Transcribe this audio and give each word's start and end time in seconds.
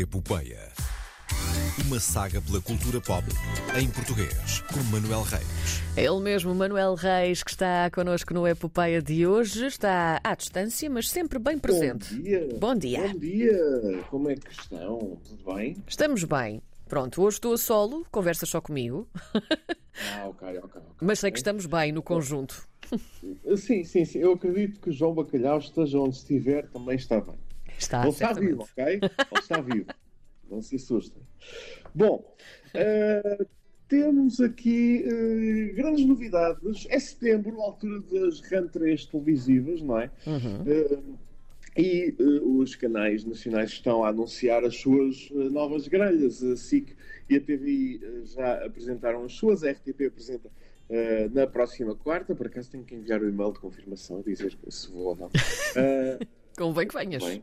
Epopeia. 0.00 0.58
Uma 1.86 2.00
saga 2.00 2.40
pela 2.40 2.58
cultura 2.62 3.00
pop 3.02 3.22
em 3.78 3.90
português, 3.90 4.60
com 4.72 4.80
Manuel 4.84 5.20
Reis. 5.22 5.82
É 5.94 6.04
ele 6.04 6.20
mesmo, 6.20 6.54
Manuel 6.54 6.94
Reis, 6.94 7.42
que 7.42 7.50
está 7.50 7.90
connosco 7.92 8.32
no 8.32 8.46
Epopeia 8.48 9.02
de 9.02 9.26
hoje. 9.26 9.66
Está 9.66 10.18
à 10.24 10.34
distância, 10.34 10.88
mas 10.88 11.10
sempre 11.10 11.38
bem 11.38 11.58
presente. 11.58 12.14
Bom 12.14 12.22
dia. 12.22 12.48
Bom 12.58 12.74
dia. 12.74 13.08
Bom 13.12 13.18
dia. 13.18 14.04
Como 14.10 14.30
é 14.30 14.34
que 14.36 14.50
estão? 14.52 15.18
Tudo 15.22 15.54
bem? 15.54 15.76
Estamos 15.86 16.24
bem. 16.24 16.62
Pronto, 16.88 17.22
hoje 17.22 17.36
estou 17.36 17.52
a 17.52 17.58
solo, 17.58 18.04
conversa 18.10 18.46
só 18.46 18.60
comigo, 18.60 19.06
Ah, 20.12 20.26
ok, 20.26 20.48
ok. 20.58 20.62
ok. 20.62 20.82
mas 21.02 21.20
sei 21.20 21.30
que 21.30 21.38
estamos 21.38 21.66
bem 21.66 21.92
no 21.92 22.02
conjunto. 22.02 22.66
Sim, 23.56 23.84
sim, 23.84 24.04
sim. 24.04 24.18
Eu 24.18 24.32
acredito 24.32 24.80
que 24.80 24.88
o 24.90 24.92
João 24.92 25.14
Bacalhau 25.14 25.58
esteja 25.58 25.98
onde 25.98 26.16
estiver, 26.16 26.66
também 26.70 26.96
está 26.96 27.20
bem. 27.20 27.36
Está, 27.80 28.02
Ele 28.02 28.10
está 28.10 28.32
vivo, 28.32 28.62
ok? 28.62 28.84
Ele 28.84 29.10
está 29.40 29.60
vivo. 29.60 29.86
Não 30.50 30.60
se 30.60 30.76
assustem. 30.76 31.22
Bom, 31.94 32.36
eh, 32.74 33.46
temos 33.88 34.40
aqui 34.40 35.04
eh, 35.04 35.72
grandes 35.74 36.04
novidades. 36.04 36.86
É 36.90 36.98
setembro, 36.98 37.60
a 37.60 37.64
altura 37.64 38.00
das 38.00 38.40
rentrées 38.40 39.06
televisivas, 39.06 39.80
não 39.80 39.98
é? 39.98 40.10
Uhum. 40.26 40.64
Eh, 40.66 40.98
e 41.76 42.14
eh, 42.18 42.22
os 42.42 42.74
canais 42.74 43.24
nacionais 43.24 43.70
estão 43.70 44.04
a 44.04 44.08
anunciar 44.08 44.64
as 44.64 44.76
suas 44.76 45.30
eh, 45.30 45.48
novas 45.50 45.86
grelhas. 45.88 46.42
A 46.42 46.56
SIC 46.56 46.94
e 47.28 47.36
a 47.36 47.40
TVI 47.40 48.00
eh, 48.02 48.24
já 48.24 48.66
apresentaram 48.66 49.24
as 49.24 49.32
suas, 49.32 49.62
a 49.64 49.70
RTP 49.70 50.06
apresenta 50.06 50.50
na 51.32 51.46
próxima 51.46 51.94
quarta. 51.94 52.34
Por 52.34 52.48
acaso 52.48 52.68
tenho 52.72 52.82
que 52.82 52.96
enviar 52.96 53.22
o 53.22 53.28
e-mail 53.28 53.52
de 53.52 53.60
confirmação 53.60 54.18
a 54.18 54.22
dizer 54.22 54.58
se 54.68 54.90
vou 54.90 55.06
ou 55.06 55.16
não. 55.16 55.30
Convém 56.56 56.86
que 56.86 56.94
venhas. 56.94 57.22
Convém, 57.22 57.42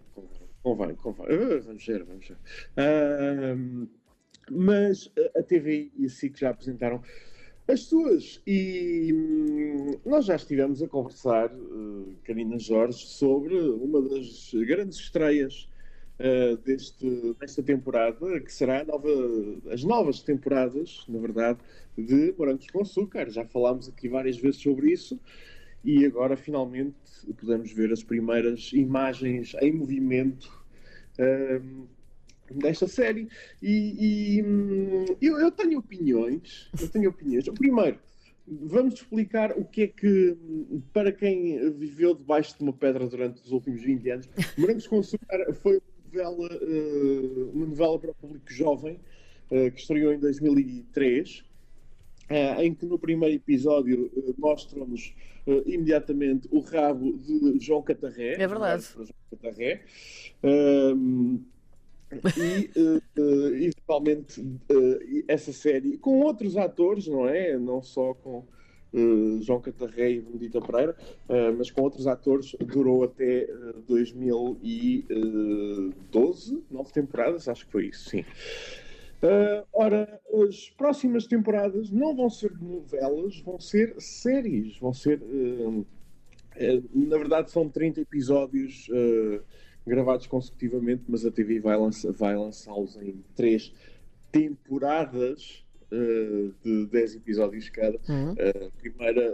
convém, 0.63 0.95
convém. 0.95 1.25
Ah, 1.29 1.61
vamos 1.65 1.85
ver, 1.85 2.03
vamos 2.03 2.27
ver. 2.27 2.37
Ahm, 2.77 3.87
mas 4.49 5.11
a 5.35 5.43
TV 5.43 5.91
e 5.97 6.05
a 6.05 6.09
SIC 6.09 6.39
já 6.39 6.49
apresentaram 6.49 7.01
as 7.67 7.81
suas 7.81 8.41
e 8.47 9.11
hum, 9.13 9.99
nós 10.05 10.25
já 10.25 10.35
estivemos 10.35 10.81
a 10.81 10.87
conversar, 10.87 11.53
uh, 11.53 12.59
Jorge, 12.59 13.05
sobre 13.05 13.59
uma 13.59 14.01
das 14.01 14.51
grandes 14.53 14.97
estreias 14.97 15.69
uh, 16.19 16.55
deste, 16.57 17.35
desta 17.39 17.61
temporada, 17.61 18.39
que 18.39 18.53
será 18.53 18.85
nova, 18.85 19.09
as 19.69 19.83
novas 19.83 20.21
temporadas, 20.21 21.03
na 21.09 21.19
verdade, 21.19 21.59
de 21.97 22.33
Morangos 22.37 22.67
com 22.67 22.81
Açúcar. 22.81 23.29
Já 23.29 23.45
falámos 23.45 23.89
aqui 23.89 24.07
várias 24.07 24.37
vezes 24.37 24.61
sobre 24.61 24.93
isso 24.93 25.19
e 25.87 26.05
agora 26.05 26.35
finalmente 26.35 26.97
podemos 27.39 27.71
ver 27.71 27.93
as 27.93 28.03
primeiras 28.03 28.73
imagens 28.73 29.55
em 29.61 29.71
movimento 29.71 30.51
ahm, 31.17 31.85
desta 32.51 32.89
série. 32.89 33.29
E, 33.61 34.35
e, 34.37 34.43
hum, 34.43 35.05
eu, 35.21 35.39
eu 35.39 35.49
tenho 35.49 35.79
opiniões 35.79 36.69
eu 36.77 36.89
tenho 36.89 37.09
opiniões. 37.09 37.47
Primeiro 37.47 37.97
vamos 38.45 38.95
explicar 38.95 39.57
o 39.57 39.63
que 39.63 39.83
é 39.83 39.87
que 39.87 40.31
hum, 40.31 40.81
para 40.91 41.13
quem 41.13 41.71
viveu 41.71 42.13
debaixo 42.13 42.57
de 42.57 42.63
uma 42.63 42.73
pedra 42.73 43.07
durante 43.07 43.41
os 43.41 43.51
últimos 43.53 43.81
20 43.81 44.09
anos 44.09 44.29
Morangos 44.59 44.87
com 44.87 44.99
Açúcar 44.99 45.53
foi 45.53 45.77
uma 45.77 46.05
novela, 46.05 46.59
eh, 46.63 47.49
uma 47.53 47.65
novela 47.65 47.97
para 47.97 48.11
o 48.11 48.15
público 48.15 48.51
jovem 48.51 48.99
eh, 49.51 49.71
que 49.71 49.79
estreou 49.79 50.11
em 50.11 50.19
2003 50.19 51.46
eh, 52.29 52.65
em 52.65 52.73
que 52.73 52.85
no 52.85 52.99
primeiro 52.99 53.35
episódio 53.35 54.11
eh, 54.15 54.33
mostram-nos 54.37 55.13
eh, 55.45 55.63
imediatamente 55.65 56.47
o 56.51 56.59
rabo 56.59 57.17
de 57.17 57.57
João 57.59 57.81
Catarré. 57.81 58.33
É 58.33 58.47
verdade. 58.47 58.85
João 58.95 59.07
Catarré. 59.31 59.83
Ahm, 60.43 61.39
e, 62.37 62.69
eventualmente, 63.65 64.41
essa 65.27 65.51
série, 65.51 65.97
com 65.97 66.21
outros 66.21 66.55
atores, 66.55 67.05
não 67.07 67.27
é? 67.27 67.57
Não 67.57 67.81
só 67.81 68.13
com 68.13 68.45
João 69.41 69.59
Catarré 69.59 70.11
e 70.11 70.21
Benedita 70.21 70.61
Pereira, 70.61 70.95
mas 71.57 71.69
com 71.69 71.81
outros 71.81 72.07
atores, 72.07 72.55
durou 72.59 73.03
até 73.03 73.43
eh, 73.43 73.73
2012, 73.87 76.63
nove 76.71 76.93
temporadas, 76.93 77.49
acho 77.49 77.65
que 77.65 77.71
foi 77.71 77.87
isso, 77.87 78.09
sim. 78.09 78.23
Uh, 79.17 79.65
ora, 79.73 80.21
as 80.47 80.69
próximas 80.69 81.25
temporadas 81.25 81.89
não 81.89 82.15
vão 82.15 82.29
ser 82.29 82.51
novelas, 82.59 83.39
vão 83.39 83.59
ser 83.59 83.95
séries. 83.99 84.77
Vão 84.77 84.93
ser. 84.93 85.21
uh, 85.21 85.79
uh, 85.79 85.85
na 86.93 87.17
verdade, 87.17 87.51
são 87.51 87.67
30 87.67 88.01
episódios 88.01 88.87
gravados 89.85 90.27
consecutivamente, 90.27 91.03
mas 91.07 91.25
a 91.25 91.31
TV 91.31 91.59
vai, 91.59 91.77
lança- 91.77 92.11
vai 92.11 92.35
lançá-los 92.35 92.97
em 92.97 93.23
três 93.35 93.73
temporadas 94.31 95.63
de 96.61 96.85
10 96.87 97.15
episódios 97.15 97.69
cada. 97.69 97.97
Uhum. 98.09 98.33
Uh, 98.33 98.67
a 98.67 98.71
primeira 98.77 99.33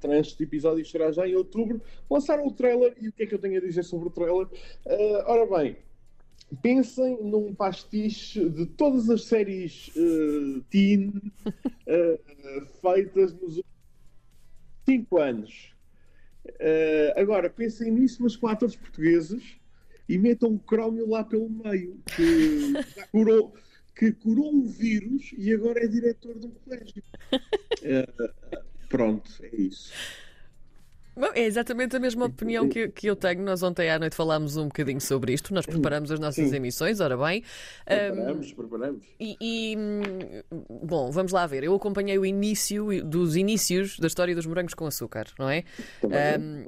tranche 0.00 0.36
de 0.36 0.42
episódios 0.42 0.90
será 0.90 1.12
já 1.12 1.26
em 1.28 1.36
outubro. 1.36 1.80
Lançaram 2.10 2.46
o 2.46 2.52
trailer 2.52 2.94
e 3.00 3.08
o 3.08 3.12
que 3.12 3.22
é 3.22 3.26
que 3.26 3.34
eu 3.34 3.38
tenho 3.38 3.58
a 3.58 3.60
dizer 3.60 3.84
sobre 3.84 4.08
o 4.08 4.10
trailer? 4.10 4.48
Ora 5.26 5.46
bem, 5.46 5.76
pensem 6.56 7.22
num 7.22 7.54
pastiche 7.54 8.48
de 8.48 8.66
todas 8.66 9.08
as 9.08 9.24
séries 9.24 9.88
uh, 9.96 10.60
teen 10.70 11.12
uh, 11.46 12.66
feitas 12.82 13.32
nos 13.34 13.56
últimos 13.56 13.80
5 14.88 15.18
anos. 15.18 15.72
Uh, 16.46 17.20
agora, 17.20 17.48
pensem 17.48 17.92
nisso, 17.92 18.22
mas 18.22 18.34
com 18.36 18.48
atores 18.48 18.74
portugueses 18.74 19.60
e 20.08 20.18
metam 20.18 20.50
um 20.50 20.58
crómio 20.58 21.08
lá 21.08 21.22
pelo 21.22 21.48
meio 21.48 22.00
que 22.16 22.72
curou, 23.12 23.54
que 23.94 24.10
curou 24.12 24.52
um 24.52 24.66
vírus 24.66 25.32
e 25.38 25.54
agora 25.54 25.84
é 25.84 25.86
diretor 25.86 26.38
de 26.38 26.46
um 26.46 26.50
colégio. 26.50 27.02
Pronto, 28.88 29.30
é 29.44 29.54
isso. 29.54 29.92
É 31.34 31.44
exatamente 31.44 31.96
a 31.96 32.00
mesma 32.00 32.26
opinião 32.26 32.68
que, 32.68 32.88
que 32.88 33.06
eu 33.06 33.16
tenho. 33.16 33.42
Nós 33.42 33.62
ontem 33.62 33.90
à 33.90 33.98
noite 33.98 34.14
falámos 34.16 34.56
um 34.56 34.64
bocadinho 34.64 35.00
sobre 35.00 35.32
isto. 35.32 35.52
Nós 35.52 35.66
preparamos 35.66 36.10
as 36.10 36.18
nossas 36.18 36.48
Sim. 36.48 36.56
emissões, 36.56 37.00
ora 37.00 37.16
bem. 37.16 37.42
Preparamos, 37.84 38.52
preparamos. 38.52 39.06
E, 39.18 39.36
e, 39.40 39.76
bom, 40.68 41.10
vamos 41.10 41.32
lá 41.32 41.46
ver. 41.46 41.64
Eu 41.64 41.74
acompanhei 41.74 42.18
o 42.18 42.24
início 42.24 43.04
dos 43.04 43.36
inícios 43.36 43.98
da 43.98 44.06
história 44.06 44.34
dos 44.34 44.46
morangos 44.46 44.74
com 44.74 44.86
açúcar, 44.86 45.26
não 45.38 45.48
é? 45.48 45.64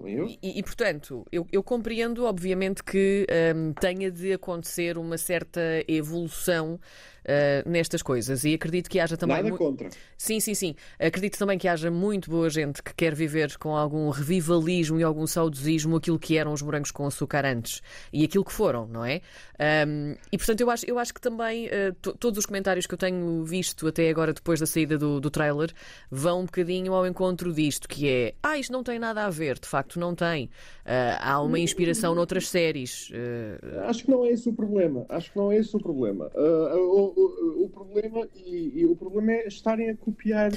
Eu. 0.04 0.26
e, 0.42 0.58
e, 0.58 0.62
portanto, 0.62 1.26
eu, 1.30 1.46
eu 1.50 1.62
compreendo, 1.62 2.24
obviamente, 2.24 2.82
que 2.82 3.26
hum, 3.54 3.72
tenha 3.72 4.10
de 4.10 4.32
acontecer 4.32 4.98
uma 4.98 5.16
certa 5.18 5.60
evolução 5.88 6.78
ah, 7.26 7.62
nestas 7.68 8.02
coisas 8.02 8.44
e 8.44 8.54
acredito 8.54 8.88
que 8.90 8.98
haja 9.00 9.16
também. 9.16 9.36
Nada 9.36 9.48
mu- 9.50 9.56
contra. 9.58 9.88
Sim, 10.16 10.40
sim, 10.40 10.54
sim. 10.54 10.74
Acredito 11.00 11.38
também 11.38 11.58
que 11.58 11.66
haja 11.68 11.90
muito 11.90 12.30
boa 12.30 12.48
gente 12.48 12.82
que 12.82 12.94
quer 12.94 13.14
viver 13.14 13.56
com 13.58 13.76
algum 13.76 14.08
revivalismo 14.10 14.98
e 15.00 15.02
algum 15.02 15.26
saudosismo 15.26 15.96
aquilo 15.96 16.18
que 16.18 16.36
eram 16.36 16.52
os 16.52 16.62
morangos 16.62 16.90
com 16.90 17.06
açúcar 17.06 17.44
antes 17.44 17.82
e 18.12 18.24
aquilo 18.24 18.44
que 18.44 18.52
foram, 18.52 18.86
não 18.86 19.04
é? 19.04 19.20
Ahm, 19.58 20.14
e 20.30 20.36
portanto 20.38 20.60
eu 20.60 20.70
acho, 20.70 20.86
eu 20.88 20.98
acho 20.98 21.12
que 21.14 21.20
também 21.20 21.68
to- 22.00 22.14
todos 22.16 22.38
os 22.38 22.46
comentários 22.46 22.86
que 22.86 22.94
eu 22.94 22.98
tenho 22.98 23.44
visto 23.44 23.86
até 23.86 24.08
agora, 24.08 24.32
depois 24.32 24.60
da 24.60 24.66
saída 24.66 24.96
do, 24.98 25.20
do 25.20 25.30
trailer, 25.30 25.70
vão 26.10 26.40
um 26.40 26.44
bocadinho 26.44 26.92
ao 26.94 27.06
encontro 27.06 27.52
disto, 27.52 27.88
que 27.88 28.08
é 28.08 28.34
ah, 28.42 28.56
isto 28.58 28.72
não 28.72 28.82
tem 28.82 28.98
nada 28.98 29.24
a 29.24 29.30
ver, 29.30 29.58
de 29.58 29.66
facto 29.68 29.98
não 29.98 30.14
tem. 30.14 30.50
Ah, 30.84 31.32
há 31.32 31.42
uma 31.42 31.58
inspiração 31.58 32.14
noutras 32.14 32.48
séries. 32.48 33.10
Eh, 33.12 33.58
Acho 33.86 34.04
que 34.04 34.10
não 34.10 34.24
é 34.24 34.30
esse 34.30 34.48
o 34.48 34.52
problema. 34.52 35.06
Acho 35.08 35.30
que 35.32 35.36
não 35.38 35.50
é 35.52 35.56
esse 35.56 35.74
o 35.76 35.80
problema. 35.80 36.30
Ah, 36.34 36.74
o, 37.16 37.64
o- 37.64 37.68
problema 37.68 38.26
e, 38.34 38.80
e 38.80 38.86
o 38.86 38.94
problema 38.96 39.32
é 39.32 39.46
estarem 39.48 39.90
a 39.90 39.96
copiar. 39.96 40.50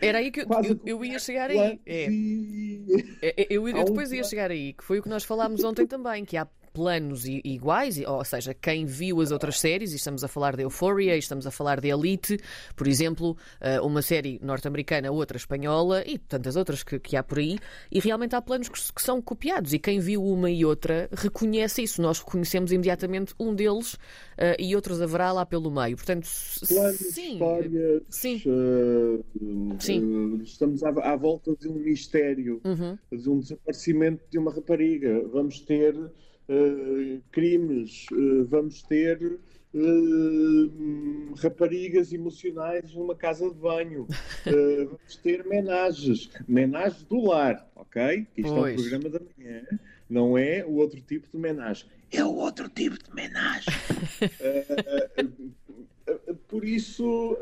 era 0.00 0.18
aí 0.18 0.30
que 0.30 0.40
eu, 0.40 0.46
eu, 0.64 0.80
eu 0.86 1.04
ia 1.04 1.18
chegar 1.18 1.50
aí. 1.50 1.80
É. 1.86 2.08
e- 2.10 3.16
É, 3.22 3.42
é, 3.42 3.46
Eu, 3.50 3.68
eu 3.68 3.84
depois 3.84 4.10
ia 4.12 4.24
chegar 4.24 4.50
aí, 4.50 4.72
que 4.72 4.82
foi 4.84 4.98
o 4.98 5.02
que 5.02 5.08
nós 5.08 5.24
falámos 5.24 5.62
ontem 5.64 5.86
também, 5.86 6.24
que 6.24 6.36
há 6.36 6.46
planos 6.72 7.24
iguais, 7.26 8.00
ou 8.06 8.24
seja, 8.24 8.54
quem 8.54 8.84
viu 8.86 9.20
as 9.20 9.30
outras 9.30 9.58
séries, 9.58 9.92
e 9.92 9.96
estamos 9.96 10.22
a 10.24 10.28
falar 10.28 10.56
de 10.56 10.62
Euphoria, 10.62 11.16
e 11.16 11.18
estamos 11.18 11.46
a 11.46 11.50
falar 11.50 11.80
de 11.80 11.88
Elite, 11.88 12.38
por 12.76 12.86
exemplo, 12.86 13.36
eh, 13.60 13.80
uma 13.80 14.02
série 14.02 14.38
norte-americana, 14.42 15.10
outra 15.10 15.36
espanhola, 15.36 16.02
e 16.06 16.18
tantas 16.18 16.56
outras 16.56 16.82
que, 16.82 16.98
que 16.98 17.16
há 17.16 17.22
por 17.22 17.38
aí, 17.38 17.58
e 17.90 17.98
realmente 18.00 18.34
há 18.34 18.42
planos 18.42 18.68
que, 18.68 18.78
que 18.92 19.02
são 19.02 19.20
copiados, 19.20 19.72
e 19.72 19.78
quem 19.78 19.98
viu 20.00 20.22
uma 20.24 20.50
e 20.50 20.64
outra 20.64 21.08
reconhece 21.12 21.82
isso, 21.82 22.00
nós 22.00 22.18
reconhecemos 22.20 22.72
imediatamente 22.72 23.34
um 23.38 23.54
deles, 23.54 23.96
eh, 24.38 24.56
e 24.58 24.74
outros 24.76 25.00
haverá 25.02 25.32
lá 25.32 25.44
pelo 25.46 25.70
meio, 25.70 25.96
portanto, 25.96 26.28
planos, 26.68 26.96
sim, 26.96 27.32
histórias. 27.32 28.02
sim. 28.08 28.42
ah, 28.46 29.22
Sim. 29.78 30.40
estamos 30.42 30.82
à, 30.82 30.88
à 30.88 31.16
volta 31.16 31.54
de 31.56 31.68
um 31.68 31.74
mistério, 31.74 32.60
Uhum. 32.64 32.96
de 33.12 33.28
um 33.30 33.38
desaparecimento 33.40 34.22
de 34.30 34.38
uma 34.38 34.52
rapariga. 34.52 35.22
Vamos 35.32 35.60
ter 35.60 35.94
uh, 36.50 37.22
crimes, 37.30 38.06
uh, 38.10 38.44
vamos 38.46 38.82
ter 38.82 39.22
uh, 39.22 39.40
raparigas 41.36 42.12
emocionais 42.12 42.92
numa 42.94 43.14
casa 43.14 43.48
de 43.48 43.54
banho, 43.54 44.08
vamos 44.44 45.16
ter 45.16 45.46
menagens, 45.46 46.28
menagens 46.48 47.04
do 47.04 47.20
lar, 47.20 47.70
ok? 47.76 48.26
Isto 48.36 48.54
pois. 48.54 48.72
é 48.72 48.74
o 48.74 48.82
programa 48.82 49.08
da 49.08 49.20
manhã, 49.38 49.62
não 50.08 50.36
é 50.36 50.64
o 50.64 50.72
outro 50.72 51.00
tipo 51.00 51.28
de 51.32 51.38
menagem. 51.38 51.88
É 52.12 52.24
o 52.24 52.34
outro 52.34 52.68
tipo 52.68 52.98
de 52.98 53.14
menagem. 53.14 53.72
por 56.48 56.64
isso, 56.64 57.38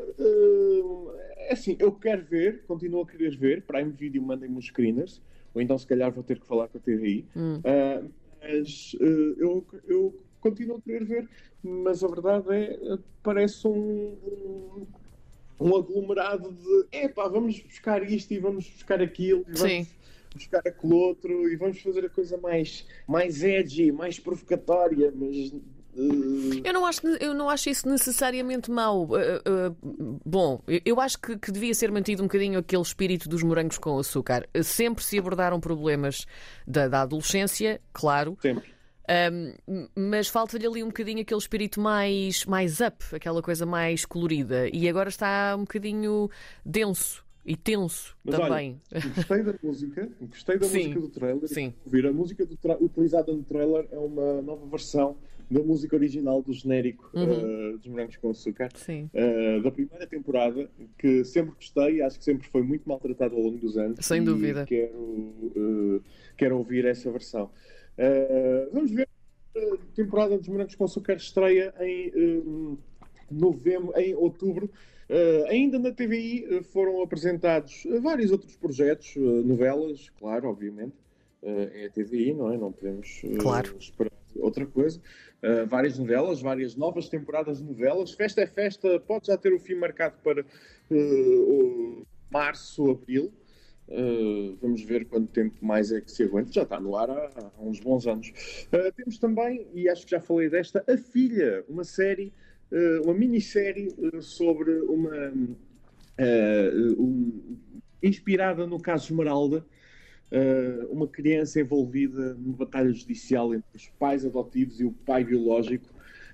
é 1.37 1.53
assim, 1.53 1.75
eu 1.79 1.91
quero 1.91 2.23
ver, 2.23 2.61
continuo 2.67 3.01
a 3.01 3.07
querer 3.07 3.35
ver. 3.35 3.63
Prime 3.63 3.91
Video 3.91 4.21
mandem-me 4.21 4.59
os 4.59 4.67
screeners, 4.67 5.19
ou 5.55 5.59
então 5.59 5.75
se 5.75 5.87
calhar 5.87 6.11
vou 6.11 6.23
ter 6.23 6.39
que 6.39 6.45
falar 6.45 6.67
com 6.67 6.77
a 6.77 6.81
TVI. 6.81 7.25
Hum. 7.35 7.57
Uh, 7.57 8.11
mas 8.49 8.93
uh, 8.99 9.35
eu, 9.37 9.65
eu 9.87 10.23
continuo 10.41 10.77
a 10.77 10.81
querer 10.81 11.05
ver, 11.05 11.29
mas 11.61 12.03
a 12.03 12.07
verdade 12.07 12.47
é, 12.51 12.97
parece 13.21 13.67
um, 13.67 14.17
um, 14.23 14.87
um 15.59 15.75
aglomerado 15.75 16.51
de 16.51 16.87
epá, 16.91 17.27
vamos 17.27 17.59
buscar 17.59 18.03
isto 18.03 18.33
e 18.33 18.39
vamos 18.39 18.67
buscar 18.67 19.01
aquilo 19.01 19.41
e 19.41 19.57
vamos 19.57 19.59
Sim. 19.59 19.87
buscar 20.33 20.61
aquele 20.65 20.93
outro 20.93 21.49
e 21.49 21.55
vamos 21.55 21.81
fazer 21.81 22.05
a 22.05 22.09
coisa 22.09 22.37
mais, 22.37 22.87
mais 23.07 23.43
edgy, 23.43 23.91
mais 23.91 24.19
provocatória, 24.19 25.13
mas. 25.15 25.53
Eu, 26.63 26.73
não 26.73 26.85
acho, 26.85 27.07
eu 27.07 27.33
não 27.33 27.49
acho 27.49 27.69
isso 27.69 27.87
necessariamente 27.87 28.71
mau. 28.71 29.05
Uh, 29.05 29.71
uh, 29.73 30.19
bom, 30.25 30.61
eu 30.85 30.99
acho 30.99 31.19
que, 31.19 31.37
que, 31.37 31.51
devia 31.51 31.73
ser 31.73 31.91
mantido 31.91 32.23
um 32.23 32.27
bocadinho 32.27 32.59
aquele 32.59 32.81
espírito 32.81 33.27
dos 33.27 33.43
morangos 33.43 33.77
com 33.77 33.97
açúcar. 33.97 34.47
Sempre 34.63 35.03
se 35.03 35.17
abordaram 35.19 35.59
problemas 35.59 36.25
da, 36.65 36.87
da 36.87 37.01
adolescência, 37.01 37.81
claro. 37.91 38.37
Sempre. 38.41 38.79
Um, 39.09 39.87
mas 39.95 40.27
falta-lhe 40.27 40.67
ali 40.67 40.83
um 40.83 40.87
bocadinho 40.87 41.21
aquele 41.21 41.39
espírito 41.39 41.81
mais, 41.81 42.45
mais 42.45 42.79
up, 42.79 43.03
aquela 43.11 43.41
coisa 43.41 43.65
mais 43.65 44.05
colorida. 44.05 44.69
E 44.71 44.87
agora 44.87 45.09
está 45.09 45.55
um 45.55 45.61
bocadinho 45.61 46.29
denso 46.63 47.25
e 47.43 47.55
tenso 47.55 48.15
Mas 48.23 48.35
também. 48.35 48.79
Olha, 48.93 49.07
gostei 49.15 49.43
da 49.43 49.53
música, 49.63 50.09
gostei 50.21 50.59
da 50.59 50.67
sim, 50.67 50.77
música 50.77 50.99
do 50.99 51.09
trailer. 51.09 51.47
Sim. 51.47 51.73
Ouvir 51.83 52.05
a 52.05 52.13
música 52.13 52.47
tra 52.61 52.77
utilizada 52.79 53.33
no 53.33 53.43
trailer 53.43 53.87
é 53.91 53.97
uma 53.97 54.43
nova 54.43 54.67
versão 54.67 55.17
da 55.49 55.63
música 55.63 55.95
original 55.95 56.41
do 56.41 56.53
genérico 56.53 57.09
uhum. 57.13 57.73
uh, 57.73 57.77
dos 57.77 57.87
Morangos 57.87 58.17
com 58.17 58.29
Açúcar 58.29 58.69
uh, 58.69 59.61
da 59.61 59.71
primeira 59.71 60.05
temporada, 60.05 60.69
que 60.97 61.23
sempre 61.25 61.55
gostei, 61.55 62.01
acho 62.01 62.19
que 62.19 62.25
sempre 62.25 62.47
foi 62.47 62.61
muito 62.61 62.87
maltratado 62.87 63.35
ao 63.35 63.41
longo 63.41 63.57
dos 63.57 63.77
anos. 63.77 64.05
Sem 64.05 64.23
dúvida. 64.23 64.65
Quero, 64.65 64.93
uh, 64.95 66.03
quero 66.37 66.57
ouvir 66.57 66.85
essa 66.85 67.11
versão. 67.11 67.49
vamos 68.71 68.91
ver. 68.91 69.07
A 69.55 69.95
temporada 69.95 70.37
dos 70.37 70.47
Morangos 70.47 70.75
com 70.75 70.85
Açúcar 70.85 71.15
estreia 71.15 71.73
em 71.81 72.77
novembro, 73.31 73.91
em 73.97 74.13
outubro. 74.13 74.69
Uh, 75.09 75.45
ainda 75.47 75.79
na 75.79 75.91
TVI 75.91 76.61
foram 76.71 77.01
apresentados 77.01 77.83
vários 77.99 78.31
outros 78.31 78.55
projetos, 78.55 79.15
uh, 79.15 79.19
novelas, 79.43 80.09
claro, 80.19 80.47
obviamente. 80.47 80.93
É 81.41 81.85
a 81.85 81.89
TVI, 81.89 82.33
não 82.33 82.51
é? 82.51 82.57
Não 82.57 82.69
podemos 82.69 83.21
claro. 83.39 83.73
esperar 83.79 84.11
outra 84.35 84.65
coisa. 84.65 84.99
Uh, 85.41 85.65
várias 85.67 85.97
novelas, 85.97 86.41
várias 86.41 86.75
novas 86.75 87.07
temporadas 87.07 87.59
de 87.59 87.63
novelas. 87.63 88.11
Festa 88.11 88.41
é 88.41 88.47
festa, 88.47 88.99
pode 88.99 89.27
já 89.27 89.37
ter 89.37 89.53
o 89.53 89.59
fim 89.59 89.75
marcado 89.75 90.15
para 90.23 90.41
uh, 90.41 92.07
março, 92.29 92.91
abril. 92.91 93.31
Uh, 93.87 94.57
vamos 94.61 94.83
ver 94.83 95.05
quanto 95.05 95.31
tempo 95.31 95.65
mais 95.65 95.91
é 95.91 96.01
que 96.01 96.11
se 96.11 96.23
aguenta. 96.23 96.51
Já 96.51 96.63
está 96.63 96.79
no 96.79 96.95
ar 96.95 97.09
há, 97.09 97.51
há 97.57 97.61
uns 97.61 97.79
bons 97.79 98.05
anos. 98.05 98.31
temos 98.95 99.17
também, 99.17 99.67
e 99.73 99.87
acho 99.87 100.05
que 100.05 100.11
já 100.11 100.19
falei 100.19 100.49
desta, 100.49 100.83
A 100.87 100.97
Filha, 100.97 101.63
uma 101.69 101.83
série, 101.83 102.33
uma 103.03 103.13
minissérie 103.13 103.95
sobre 104.21 104.71
uma. 104.81 105.33
Um, 106.19 107.57
inspirada 108.01 108.65
no 108.65 108.79
caso 108.79 109.05
Esmeralda, 109.05 109.65
uh, 110.31 110.91
uma 110.91 111.07
criança 111.07 111.59
envolvida 111.59 112.33
numa 112.35 112.57
batalha 112.57 112.91
judicial 112.91 113.53
entre 113.53 113.69
os 113.75 113.87
pais 113.99 114.25
adotivos 114.25 114.79
e 114.79 114.85
o 114.85 114.91
pai 114.91 115.23
biológico, 115.23 115.87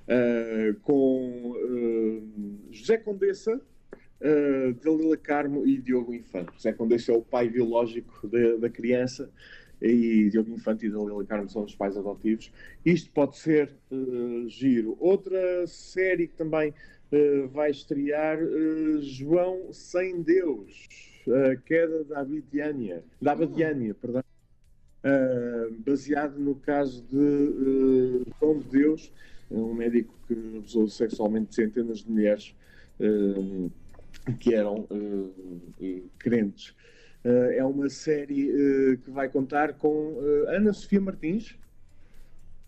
uh, 0.08 0.80
com 0.82 1.52
uh, 1.52 2.72
José 2.72 2.98
Condessa, 2.98 3.56
uh, 3.56 4.74
Dalila 4.84 5.18
Carmo 5.18 5.66
e 5.66 5.78
Diogo 5.78 6.14
Infante. 6.14 6.54
José 6.54 6.74
Condessa 6.74 7.12
é 7.12 7.16
o 7.16 7.22
pai 7.22 7.50
biológico 7.50 8.28
da, 8.28 8.58
da 8.58 8.70
criança 8.70 9.30
e 9.82 10.30
Diogo 10.30 10.52
Infante 10.52 10.86
e 10.86 10.90
Dalila 10.90 11.26
Carmo 11.26 11.50
são 11.50 11.64
os 11.64 11.76
pais 11.76 11.98
adotivos. 11.98 12.52
Isto 12.86 13.12
pode 13.12 13.38
ser 13.38 13.72
uh, 13.92 14.48
giro. 14.50 14.96
Outra 15.00 15.68
série 15.68 16.28
que 16.28 16.36
também 16.36 16.74
uh, 17.12 17.48
vai 17.50 17.72
estrear, 17.72 18.40
uh, 18.42 19.02
João 19.02 19.74
Sem 19.74 20.22
Deus 20.22 21.15
a 21.28 21.56
queda 21.56 22.04
da 22.04 22.22
Abadiânia, 22.22 23.04
da 23.22 23.32
Abadiânia, 23.32 23.92
oh. 23.92 23.96
perdão, 23.96 24.24
uh, 25.04 25.74
baseado 25.86 26.38
no 26.38 26.56
caso 26.56 27.04
de 27.04 27.18
uh, 27.18 28.26
João 28.40 28.60
de 28.60 28.68
Deus, 28.70 29.12
um 29.50 29.74
médico 29.74 30.14
que 30.28 30.34
abusou 30.58 30.88
sexualmente 30.88 31.50
de 31.50 31.56
centenas 31.56 32.00
de 32.00 32.12
mulheres 32.12 32.56
uh, 33.00 33.72
que 34.40 34.56
eram 34.56 34.88
crentes. 36.18 36.74
é 37.24 37.64
uma 37.64 37.90
série 37.90 38.98
que 39.04 39.12
vai 39.12 39.30
contar 39.30 39.74
com 39.74 40.18
Ana 40.48 40.74
Sofia 40.74 41.00
Martins, 41.00 41.56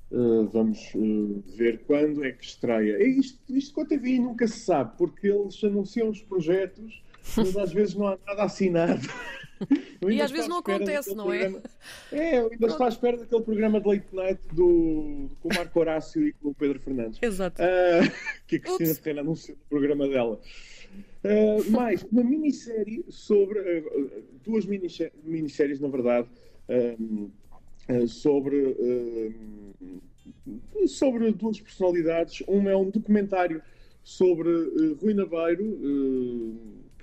Uh, 0.09 0.47
vamos 0.47 0.79
uh, 0.95 1.43
ver 1.57 1.83
quando 1.85 2.23
é 2.23 2.31
que 2.31 2.45
estreia. 2.45 2.97
Isto, 3.05 3.39
isto 3.49 3.73
com 3.73 3.81
a 3.81 3.85
TV 3.85 4.17
nunca 4.19 4.47
se 4.47 4.61
sabe, 4.61 4.97
porque 4.97 5.27
eles 5.27 5.61
anunciam 5.61 6.09
os 6.09 6.21
projetos 6.21 7.03
mas 7.35 7.57
às 7.57 7.73
vezes 7.73 7.95
não 7.95 8.07
há 8.07 8.17
nada 8.25 8.43
assinado. 8.43 9.07
E 10.07 10.21
às 10.21 10.31
vezes 10.31 10.47
não 10.47 10.59
acontece, 10.59 11.15
não 11.15 11.33
é? 11.33 11.49
Programa... 11.49 11.63
É, 12.11 12.39
eu 12.39 12.51
ainda 12.51 12.67
estou 12.67 12.85
à 12.85 12.89
espera 12.89 13.17
daquele 13.17 13.41
programa 13.41 13.81
de 13.81 13.87
late 13.87 14.15
night 14.15 14.41
do... 14.53 15.29
com 15.41 15.49
o 15.49 15.55
Marco 15.55 15.79
Horácio 15.79 16.27
e 16.27 16.33
com 16.33 16.49
o 16.49 16.53
Pedro 16.53 16.79
Fernandes. 16.79 17.19
Exato. 17.21 17.61
Uh, 17.61 18.11
que 18.47 18.57
a 18.57 18.59
Cristina. 18.59 18.93
Ferreira 18.95 19.21
anunciou 19.21 19.57
no 19.57 19.63
programa 19.69 20.07
dela. 20.07 20.39
Uh, 21.23 21.71
mais 21.71 22.03
uma 22.03 22.23
minissérie 22.23 23.03
sobre. 23.09 23.59
Uh, 23.59 24.23
duas 24.43 24.65
minisséries, 24.65 25.79
na 25.79 25.87
verdade, 25.87 26.27
sobre. 28.07 28.77
sobre 30.87 31.31
duas 31.31 31.59
personalidades. 31.59 32.43
Uma 32.47 32.71
é 32.71 32.75
um 32.75 32.89
documentário 32.89 33.61
sobre 34.03 34.49
Rui 35.01 35.13
Naveiro 35.13 35.63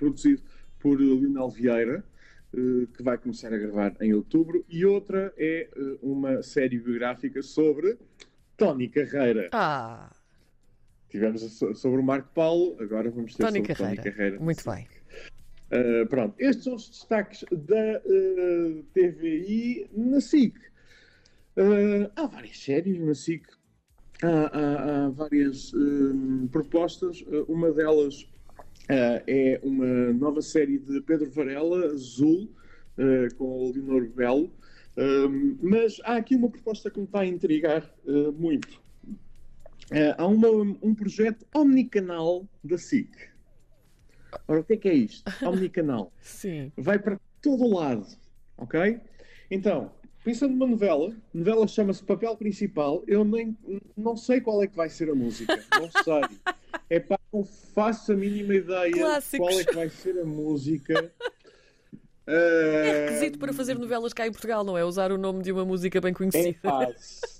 produzido 0.04 0.42
por 0.78 1.00
Lionel 1.00 1.48
Vieira, 1.48 2.04
eh, 2.52 2.86
que 2.94 3.02
vai 3.02 3.16
começar 3.16 3.52
a 3.54 3.56
gravar 3.56 3.96
em 4.00 4.12
outubro, 4.12 4.64
e 4.68 4.84
outra 4.84 5.32
é 5.38 5.68
eh, 5.74 5.98
uma 6.02 6.42
série 6.42 6.78
biográfica 6.78 7.42
sobre 7.42 7.96
Tony 8.56 8.88
Carreira. 8.88 9.48
Ah! 9.52 10.12
Tivemos 11.08 11.42
sobre 11.76 12.00
o 12.00 12.02
Marco 12.02 12.28
Paulo, 12.34 12.76
agora 12.80 13.10
vamos 13.10 13.34
ter 13.34 13.44
Tony 13.44 13.60
sobre 13.60 13.74
Carreira. 13.74 14.02
Tony 14.02 14.14
Carreira. 14.14 14.40
Muito 14.40 14.64
bem. 14.70 14.86
Uh, 15.72 16.06
pronto, 16.06 16.34
estes 16.38 16.64
são 16.64 16.74
os 16.74 16.88
destaques 16.88 17.44
da 17.50 18.02
uh, 18.04 18.82
TVI 18.92 19.88
na 19.96 20.20
SIC. 20.20 20.54
Uh, 21.56 22.10
há 22.14 22.26
várias 22.26 22.58
séries 22.58 23.00
na 23.00 23.14
SIC, 23.14 23.46
há, 24.22 24.28
há, 24.28 25.06
há 25.06 25.08
várias 25.08 25.72
propostas. 26.50 27.24
uma 27.48 27.72
delas 27.72 28.28
é 28.88 29.60
uma 29.62 30.12
nova 30.12 30.42
série 30.42 30.78
de 30.78 31.00
Pedro 31.00 31.30
Varela, 31.30 31.86
Azul, 31.86 32.50
uh, 32.98 33.34
com 33.36 33.44
o 33.44 33.72
Leonor 33.72 34.08
Belo. 34.08 34.52
Uh, 34.96 35.58
mas 35.60 36.00
há 36.04 36.16
aqui 36.16 36.36
uma 36.36 36.50
proposta 36.50 36.90
que 36.90 36.98
me 36.98 37.06
está 37.06 37.20
a 37.20 37.26
intrigar 37.26 37.92
muito. 38.38 38.80
há 40.16 40.26
uma, 40.26 40.48
um 40.82 40.94
projeto 40.94 41.46
omnicanal 41.54 42.46
da 42.62 42.78
SIC. 42.78 43.10
Ora, 44.48 44.60
o 44.60 44.64
que 44.64 44.74
é 44.74 44.76
que 44.76 44.88
é 44.88 44.94
isto? 44.94 45.24
Omnicanal. 45.46 46.12
Sim. 46.20 46.72
Vai 46.76 46.98
para 46.98 47.18
todo 47.40 47.66
lado, 47.66 48.06
ok? 48.56 49.00
Então, 49.50 49.92
pensando 50.24 50.52
numa 50.52 50.66
novela, 50.66 51.10
a 51.10 51.38
novela 51.38 51.68
chama-se 51.68 52.02
Papel 52.02 52.34
Principal, 52.36 53.04
eu 53.06 53.24
nem 53.24 53.56
não 53.96 54.16
sei 54.16 54.40
qual 54.40 54.62
é 54.62 54.66
que 54.66 54.74
vai 54.74 54.88
ser 54.88 55.10
a 55.10 55.14
música. 55.14 55.62
Não 55.78 55.90
sei. 56.02 56.38
É 56.88 56.98
pá, 56.98 57.18
não 57.32 57.44
faço 57.44 58.12
a 58.12 58.16
mínima 58.16 58.54
ideia 58.54 58.92
Clássicos. 58.92 59.46
qual 59.46 59.60
é 59.60 59.64
que 59.64 59.74
vai 59.74 59.88
ser 59.90 60.18
a 60.18 60.24
música. 60.24 61.12
É 62.26 63.06
requisito 63.06 63.38
para 63.38 63.52
fazer 63.52 63.78
novelas 63.78 64.14
cá 64.14 64.26
em 64.26 64.32
Portugal, 64.32 64.64
não 64.64 64.78
é? 64.78 64.84
Usar 64.84 65.12
o 65.12 65.18
nome 65.18 65.42
de 65.42 65.52
uma 65.52 65.64
música 65.64 66.00
bem 66.00 66.14
conhecida. 66.14 66.58
É 66.64 66.94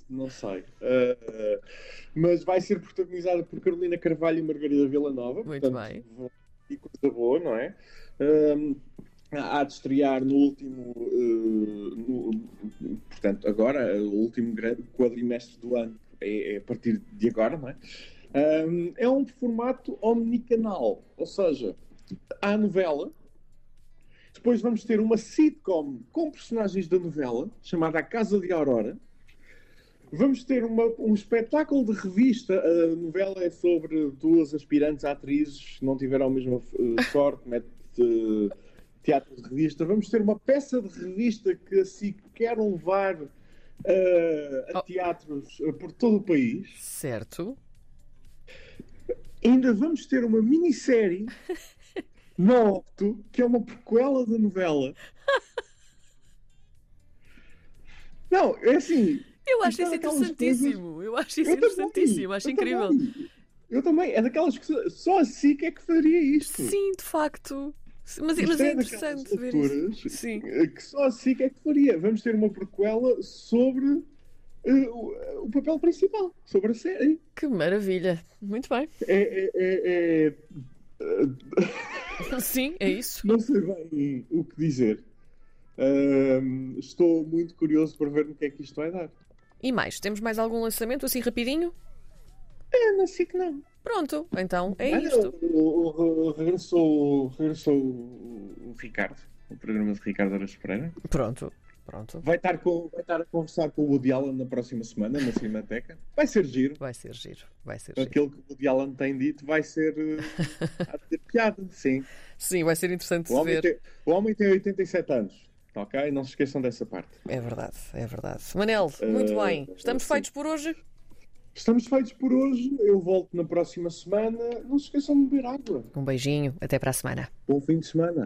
não 0.07 0.29
sei. 0.29 0.59
Uh, 0.59 1.59
mas 2.13 2.43
vai 2.43 2.61
ser 2.61 2.79
protagonizada 2.79 3.43
por 3.43 3.59
Carolina 3.59 3.97
Carvalho 3.97 4.39
e 4.39 4.41
Margarida 4.43 4.87
Villanova. 4.87 5.43
Muito 5.43 5.61
portanto, 5.61 5.89
bem. 5.89 6.05
E 6.69 6.77
coisa 6.77 7.13
boa, 7.13 7.39
não 7.39 7.55
é? 7.55 7.75
Uh, 8.19 8.75
há 9.31 9.63
de 9.63 9.73
estrear 9.73 10.23
no 10.23 10.35
último, 10.35 10.91
uh, 10.95 11.95
no, 11.95 12.31
portanto, 13.09 13.47
agora, 13.47 14.01
o 14.01 14.13
último 14.13 14.55
quadrimestre 14.97 15.59
do 15.59 15.75
ano, 15.75 15.99
é, 16.21 16.53
é, 16.53 16.57
a 16.57 16.61
partir 16.61 17.01
de 17.13 17.29
agora, 17.29 17.57
não 17.57 17.69
é? 17.69 17.75
Um, 18.67 18.93
é 18.97 19.09
um 19.09 19.25
formato 19.25 19.97
omnicanal, 20.01 21.03
ou 21.15 21.25
seja, 21.25 21.75
há 22.41 22.57
novela, 22.57 23.11
depois 24.33 24.61
vamos 24.61 24.83
ter 24.83 24.99
uma 24.99 25.17
sitcom 25.17 25.99
com 26.11 26.31
personagens 26.31 26.87
da 26.87 26.99
novela, 26.99 27.49
chamada 27.61 27.99
A 27.99 28.03
Casa 28.03 28.39
de 28.39 28.51
Aurora, 28.51 28.97
Vamos 30.11 30.43
ter 30.43 30.63
uma, 30.63 30.85
um 30.97 31.13
espetáculo 31.13 31.85
de 31.85 31.91
revista. 31.91 32.57
A 32.57 32.95
novela 32.95 33.43
é 33.43 33.49
sobre 33.49 34.11
duas 34.11 34.53
aspirantes 34.53 35.03
atrizes 35.03 35.77
que 35.77 35.85
não 35.85 35.97
tiveram 35.97 36.27
a 36.27 36.29
mesma 36.29 36.57
uh, 36.57 37.03
sorte, 37.11 37.47
mete 37.47 37.65
uh, 37.99 38.49
teatro 39.05 39.35
de 39.35 39.41
revista. 39.43 39.85
Vamos 39.85 40.09
ter 40.09 40.21
uma 40.21 40.37
peça 40.39 40.81
de 40.81 40.89
revista 40.99 41.55
que 41.55 41.79
assim 41.79 42.15
quer 42.33 42.57
levar 42.57 43.15
uh, 43.21 43.27
a 44.73 44.79
oh. 44.79 44.81
teatros 44.81 45.57
por 45.79 45.91
todo 45.91 46.17
o 46.17 46.23
país. 46.23 46.67
Certo. 46.79 47.57
Ainda 49.43 49.73
vamos 49.73 50.05
ter 50.07 50.25
uma 50.25 50.41
minissérie 50.41 51.27
no 52.37 52.73
Octo, 52.73 53.23
que 53.31 53.41
é 53.41 53.45
uma 53.45 53.61
prequela 53.61 54.25
da 54.25 54.37
novela. 54.37 54.93
Não, 58.31 58.57
é 58.57 58.75
assim 58.75 59.23
eu 59.47 59.63
acho 59.63 59.81
isso 59.81 59.95
interessantíssimo. 59.95 60.93
Coisas... 60.95 61.05
Eu 61.05 61.17
acho 61.17 61.41
isso 61.41 61.49
eu 61.49 61.55
interessantíssimo. 61.55 62.21
Também, 62.23 62.37
acho 62.37 62.49
incrível. 62.49 62.87
Também. 62.89 63.31
Eu 63.69 63.83
também. 63.83 64.11
É 64.13 64.21
daquelas 64.21 64.57
que 64.57 64.89
só 64.89 65.19
a 65.19 65.25
SIC 65.25 65.63
é 65.63 65.71
que 65.71 65.81
faria 65.81 66.19
isto. 66.19 66.61
Sim, 66.63 66.91
de 66.97 67.03
facto. 67.03 67.73
Mas, 68.21 68.37
mas 68.37 68.59
é, 68.59 68.67
é 68.67 68.73
interessante 68.73 69.35
ver 69.35 69.55
isso. 69.55 70.09
Sim. 70.09 70.39
Que 70.39 70.83
só 70.83 71.05
a 71.05 71.11
SIC 71.11 71.41
é 71.41 71.49
que 71.49 71.59
faria. 71.59 71.97
Vamos 71.97 72.21
ter 72.21 72.35
uma 72.35 72.49
prequela 72.49 73.21
sobre 73.23 73.85
uh, 73.85 75.43
o, 75.43 75.49
papel 75.49 75.79
principal, 75.79 76.33
sobre 76.45 76.71
a 76.71 76.75
série. 76.75 77.19
Que 77.35 77.47
maravilha. 77.47 78.23
Muito 78.39 78.69
bem. 78.69 78.87
É. 79.07 79.15
é, 79.15 79.51
é, 79.55 80.33
é... 80.99 82.39
Sim, 82.39 82.75
é 82.79 82.89
isso. 82.89 83.25
Não 83.27 83.39
sei 83.39 83.59
bem 83.61 84.25
o 84.29 84.43
que 84.43 84.55
dizer. 84.55 85.03
Uh, 85.77 86.79
estou 86.79 87.25
muito 87.25 87.53
curioso 87.55 87.97
para 87.97 88.09
ver 88.09 88.25
no 88.25 88.35
que 88.35 88.45
é 88.45 88.49
que 88.49 88.61
isto 88.61 88.75
vai 88.75 88.91
dar. 88.91 89.09
E 89.61 89.71
mais, 89.71 89.99
temos 89.99 90.19
mais 90.19 90.37
algum 90.37 90.61
lançamento 90.61 91.05
assim 91.05 91.19
rapidinho? 91.19 91.73
É, 92.71 92.91
não 92.93 93.07
sei 93.07 93.25
que 93.25 93.37
não. 93.37 93.61
Pronto, 93.85 94.27
então 94.35 94.75
é 94.79 94.93
Olha, 94.93 95.07
isto. 95.07 95.35
O, 95.43 96.29
o, 96.29 96.31
regressou, 96.31 97.27
regressou 97.27 97.77
o 97.77 98.75
Ricardo, 98.81 99.15
o 99.47 99.55
programa 99.55 99.93
de 99.93 100.01
Ricardo 100.01 100.33
Aras 100.33 100.55
Pereira. 100.55 100.91
Pronto, 101.07 101.53
pronto. 101.85 102.19
Vai 102.21 102.37
estar, 102.37 102.57
com, 102.57 102.89
vai 102.91 103.01
estar 103.01 103.21
a 103.21 103.25
conversar 103.25 103.69
com 103.69 103.83
o 103.83 103.91
Woody 103.91 104.11
Allen 104.11 104.33
na 104.33 104.45
próxima 104.45 104.83
semana, 104.83 105.21
na 105.21 105.31
Cinemateca. 105.31 105.99
Vai 106.15 106.25
ser 106.25 106.45
giro. 106.45 106.75
Vai 106.79 106.95
ser 106.95 107.13
giro, 107.13 107.45
vai 107.63 107.77
ser 107.77 107.91
Aquilo 107.91 108.25
giro. 108.25 108.31
que 108.31 108.37
o 108.39 108.43
Woody 108.49 108.67
Allen 108.67 108.93
tem 108.95 109.15
dito 109.17 109.45
vai 109.45 109.61
ser. 109.61 109.95
Uh, 110.55 110.93
a 110.93 110.97
ter 110.97 111.19
piada, 111.19 111.63
sim. 111.69 112.03
Sim, 112.37 112.63
vai 112.63 112.75
ser 112.75 112.87
interessante 112.87 113.31
o 113.31 113.43
ver. 113.43 113.61
Tem, 113.61 113.77
o 114.05 114.11
homem 114.11 114.33
tem 114.33 114.47
87 114.51 115.13
anos. 115.13 115.49
Ok? 115.75 116.11
Não 116.11 116.23
se 116.23 116.31
esqueçam 116.31 116.61
dessa 116.61 116.85
parte. 116.85 117.09
É 117.27 117.39
verdade, 117.39 117.77
é 117.93 118.07
verdade. 118.07 118.43
Manel, 118.55 118.89
muito 119.03 119.33
uh, 119.33 119.45
bem. 119.45 119.67
Estamos 119.75 120.03
sim. 120.03 120.13
feitos 120.13 120.29
por 120.29 120.45
hoje? 120.45 120.75
Estamos 121.55 121.87
feitos 121.87 122.11
por 122.11 122.33
hoje. 122.33 122.75
Eu 122.81 122.99
volto 122.99 123.29
na 123.35 123.45
próxima 123.45 123.89
semana. 123.89 124.37
Não 124.67 124.77
se 124.77 124.85
esqueçam 124.85 125.15
de 125.15 125.29
beber 125.29 125.45
água. 125.45 125.85
Um 125.95 126.03
beijinho. 126.03 126.53
Até 126.59 126.77
para 126.77 126.89
a 126.89 126.93
semana. 126.93 127.29
Bom 127.47 127.61
fim 127.61 127.79
de 127.79 127.87
semana. 127.87 128.23